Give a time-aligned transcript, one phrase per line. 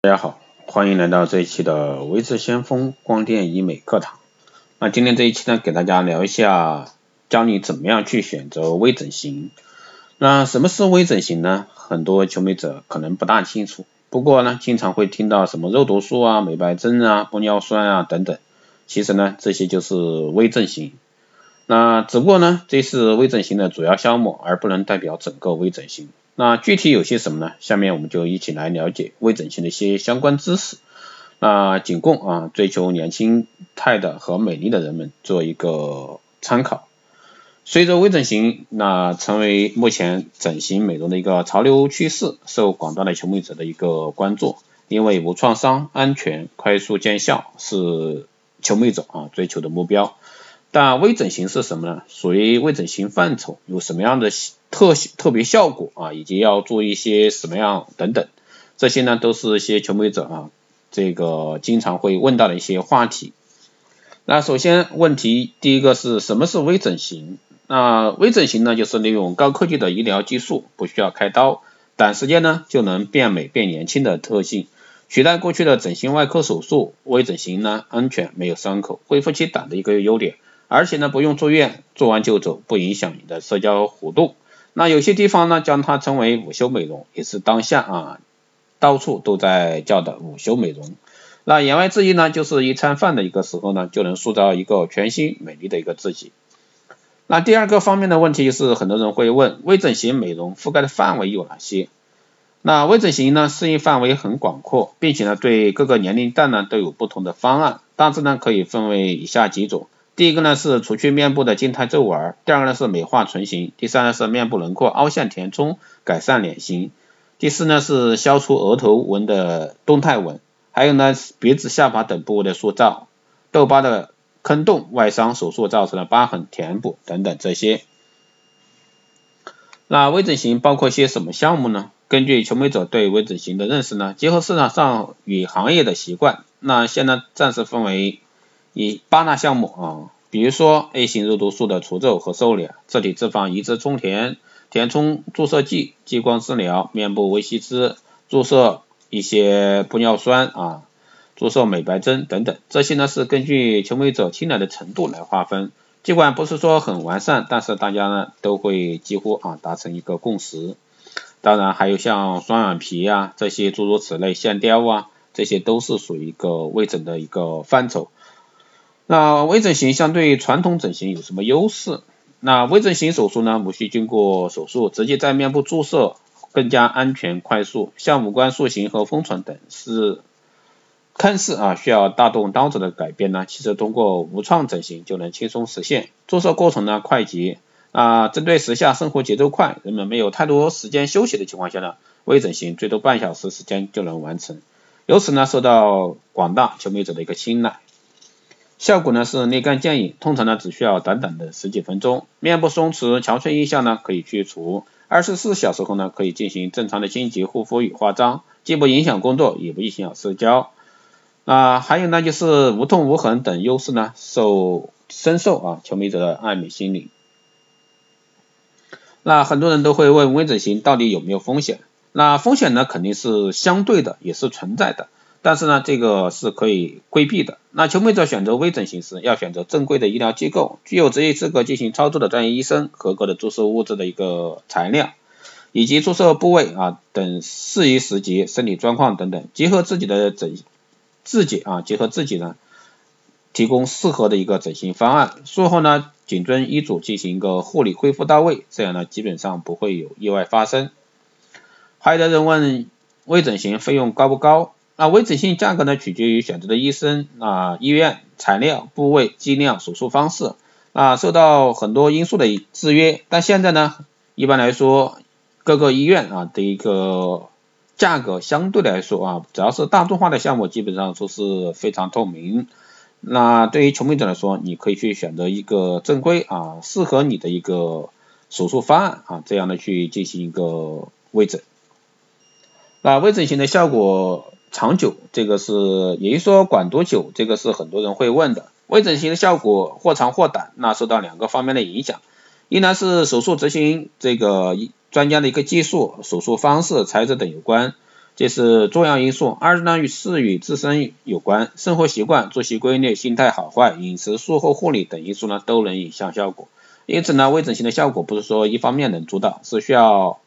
[0.00, 4.20] 大家好，欢迎来到这一期的微智先锋光电医美课堂。
[4.78, 6.92] 那今天这一期呢，给大家聊一下，
[7.28, 9.50] 教你怎么样去选择微整形。
[10.18, 11.66] 那什么是微整形呢？
[11.74, 18.38] 很多求美者可能不大清楚，不过呢，经常会听到什么肉毒素啊、美白针啊、玻尿酸啊等等。
[18.86, 20.92] 其实呢，这些就是微整形。
[21.66, 26.08] 那只不过呢，这是微整形的主要项目，而不能代表整个微整形。
[26.40, 27.54] 那具体有些什么呢？
[27.58, 30.76] 下面我们就一起来了解微整形的一些相关知识。
[31.40, 36.86] 那仅供啊追求年轻态的和美丽的人们做一个参考。
[37.64, 48.28] 随着微整形那成为目前整形美容的一个潮流趋势，受广大的求美者的一个关注，因为无创伤、安全、快速见效是
[48.62, 50.16] 求美者啊追求的目标。
[50.70, 52.02] 但微整形是什么呢？
[52.06, 54.30] 属于微整形范畴，有什么样的
[54.70, 58.28] 特特别效果啊，以及要做一些什么样等等，
[58.76, 60.50] 这些呢都是一些求美者啊
[60.90, 63.32] 这个经常会问到的一些话题。
[64.24, 67.38] 那首先问题第一个是什么是微整形？
[67.66, 71.62] 那微整形呢就是利用高科技的医疗技术，不需要开刀，
[71.96, 74.66] 短时间呢就能变美变年轻的特性，
[75.08, 76.94] 取代过去的整形外科手术。
[77.04, 80.36] 微整形呢安全，没有伤口，恢复期短的一个优点。
[80.70, 84.34] 而且呢，不用住院，做完就走，不影响你的社交活动。
[84.78, 88.20] 那有些地方呢，将它称为午休美容，也是当下啊，
[88.78, 90.94] 到处都在叫的午休美容。
[91.42, 96.30] 那言外之意呢，就是一餐饭的一个时候呢，就能塑造一个全新美丽的一个自己。
[97.26, 101.88] 那第二个方面的问题是，很多人会问，微整形美容覆盖的范围有哪些？
[102.62, 109.88] 那微整形呢，适应范围很广阔，并且呢，对各个年龄段呢都有不同的方案，大致呢可以分为以下几种。
[110.18, 116.90] 第一个呢是除去面部的静态皱纹，第二个呢是美化唇形，第三呢是面部轮廓凹陷填充，改善脸型，
[117.38, 120.40] 第四呢是消除额头纹的动态纹，
[120.72, 123.06] 还有呢鼻子、下巴等部位的塑造，
[123.52, 124.10] 痘疤的
[124.42, 127.82] 坑洞、外伤手术造成的疤痕填补等等这些。
[129.86, 131.92] 那微整形包括些什么项目呢？
[132.08, 138.18] 根据求美者对微整形的认识呢，结合市场上与行业的习惯，那现在暂时分为。
[138.80, 144.36] 以八大项目啊，比如说 A 型肉毒素的除皱和瘦脸，自体脂肪移植充填，
[144.70, 147.96] 填充注射剂，激光治疗，面部微吸脂，
[148.28, 150.82] 注射一些玻尿酸啊，
[151.34, 155.72] 注射美白针等等，这些呢是根据求美者青睐的程度来划分，
[156.04, 160.76] 尽管不是说很完善，但是大家呢都会几乎啊达成一个共识。
[161.40, 168.08] 当然还有像双眼皮啊这些诸如此类线雕啊，这些都是属于一个微整的一个范畴。
[169.10, 172.00] 那微整形相对传统整形有什么优势？
[172.40, 176.16] 那微整形手术呢，无需经过手术，直接在面部注射，
[176.52, 177.90] 更加安全快速。
[177.96, 180.20] 像五官塑形和丰唇等是
[181.14, 186.10] 看似啊需要大动刀子的改变呢，其实通过无创整形就能轻松实现。
[186.26, 187.60] 注射过程呢快捷
[187.92, 191.94] 啊，针对时下生活节奏快，人们没有太多时间休息的情况下呢，
[192.26, 194.60] 微整形最多半小时时间就能完成，
[195.06, 197.78] 由此呢受到广大求美者的一个青睐。
[198.78, 210.70] 效果呢是立竿见影，通常呢只需要短短的十几分钟，面部松弛、憔悴印象呢可以去除，二十四小时后呢可以进行正常的清洁、护肤与化妆，既不影响工作，也不影响社交。
[211.44, 217.08] 啊，还有呢就是无痛无痕等优势呢，受深受啊求美者的爱美心理。
[219.24, 221.80] 那很多人都会问微整形到底有没有风险？
[222.12, 225.08] 那风险呢肯定是相对的，也是存在的。
[225.40, 227.58] 但是呢，这个是可以规避的。
[227.70, 235.12] 那求美者选择微整形时，要选择正规的医疗机构，具有执业资格进行操作的专业医生，合格的注射物质的一个材料，
[235.70, 240.56] 以及注射部位啊等适宜时节、身体状况等等，结合自己的整
[241.22, 242.56] 自己啊，结合自己呢，
[243.52, 245.36] 提供适合的一个整形方案。
[245.44, 250.90] 术后呢，谨遵医嘱进行一个护理恢复到位，这样呢，基本上不会有意外发生。
[252.00, 252.90] 还有的人问，
[253.26, 254.72] 微整形费用高不高？
[255.00, 260.54] 那微整形价格呢，取决于选择的医生、啊医院、材料、部位、剂量、手术方式，
[260.92, 263.22] 啊受到很多因素的制约。
[263.28, 263.94] 但现在呢，
[264.34, 265.20] 一般来说，
[265.62, 267.46] 各个医院啊的一个
[267.96, 272.66] 价格相对来说啊，只要是大众化的项目，基本上都是非常透明。
[273.20, 278.08] 那对于求美者来说，你可以去选择一个正规啊，适合你的一个
[278.50, 281.60] 手术方案啊，这样的去进行一个微整。
[283.02, 284.52] 那微整形的效果。
[284.70, 285.72] 长久，这个是，
[286.20, 288.66] 也就是说管多久，这个是很多人会问的。
[288.86, 292.20] 微整形的效果或长或短，那受到两个方面的影响，
[292.68, 294.76] 一呢是手术执行这个
[295.10, 297.94] 专家的一个技术、手术方式、材质等有关。
[298.36, 299.56] 这是重要因素。
[299.60, 306.68] 二呢与是与自身有关，生活习惯、作息规律、心态好坏、饮食、术后护理等因素呢都能影响效果。
[307.04, 310.38] 因此呢，微整形的效果不是说一方面能主导，是需要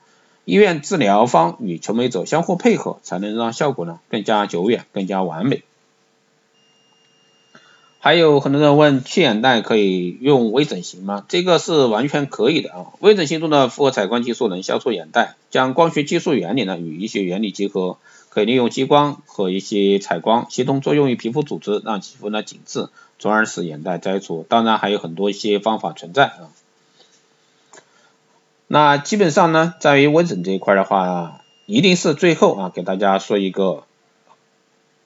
[0.46, 5.64] 医院治疗方与求美者相互配合，才能让效果呢更加久远、更加完美。
[8.04, 11.24] 还有很多人问去眼袋可以用微整形吗？
[11.30, 12.88] 这个是完全可以的啊。
[13.00, 17.98] 微整形中的复合采光技术能消除眼袋，将光学技术原理呢与医学原理结合，
[18.30, 22.90] 可以利用激光和一些采光协同作用于皮肤组织，让皮肤呢紧致，
[23.20, 24.48] 从而使眼袋摘除。
[24.50, 26.50] 当然还有很多一些方法存在啊。
[28.74, 33.84] 那基本上呢，在于微整这一块的话，一定是最后啊给大家说一个。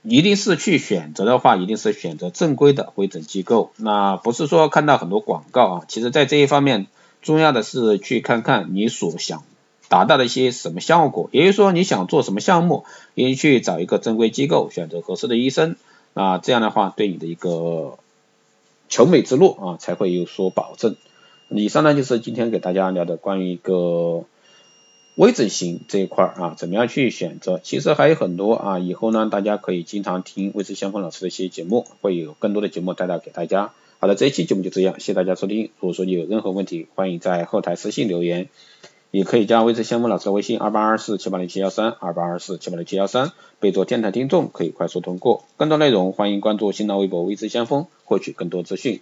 [0.04, 3.72] 一定是去选择的话，一定是选择正规的微整机构。
[3.78, 6.86] 那不是说看到很多广告啊，其实在这一方面，
[7.24, 9.42] 重要的是去看看你所想
[9.90, 11.32] 达到的一些什么效果。
[11.32, 12.86] 也就是说，你想做什么项目，
[13.16, 15.76] 你去找一个正规机构，选择合适的医生
[16.14, 17.98] 啊，这样的话对你的一个
[18.90, 20.96] 求美之路啊才会有所保证。
[21.50, 24.26] 以上呢就是今天给大家聊的关于一个。
[25.18, 27.62] 微整形这一块啊，怎么样去选择？
[27.64, 33.72] 其实还有很多啊，以后呢，大家可以经常听微知先锋老师的一些节目，会有更多的节目带到给大家。
[34.00, 35.72] 好的，这一期节目就这样，谢谢大家收听。
[35.80, 38.50] 如果说你有任何问题，欢迎在后台私信留言，
[39.12, 43.32] 也可以加微知先锋老师的微信二八二四七八零七幺三二八二四七八零七幺三，
[43.62, 45.46] 备注电台听众，可以快速通过。
[45.56, 49.00] 更多内容欢迎关注新浪微博微知先锋，获取更多资讯。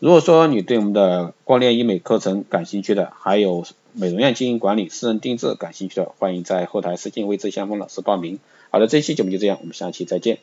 [0.00, 8.38] 如果说你对我们的光电医美课程感兴趣的，还有美容院经营管理、私人定制感兴趣的，欢迎在后台私信未知先锋老师报名。
[8.70, 10.38] 好的，这期节目就这样，我们下期再见。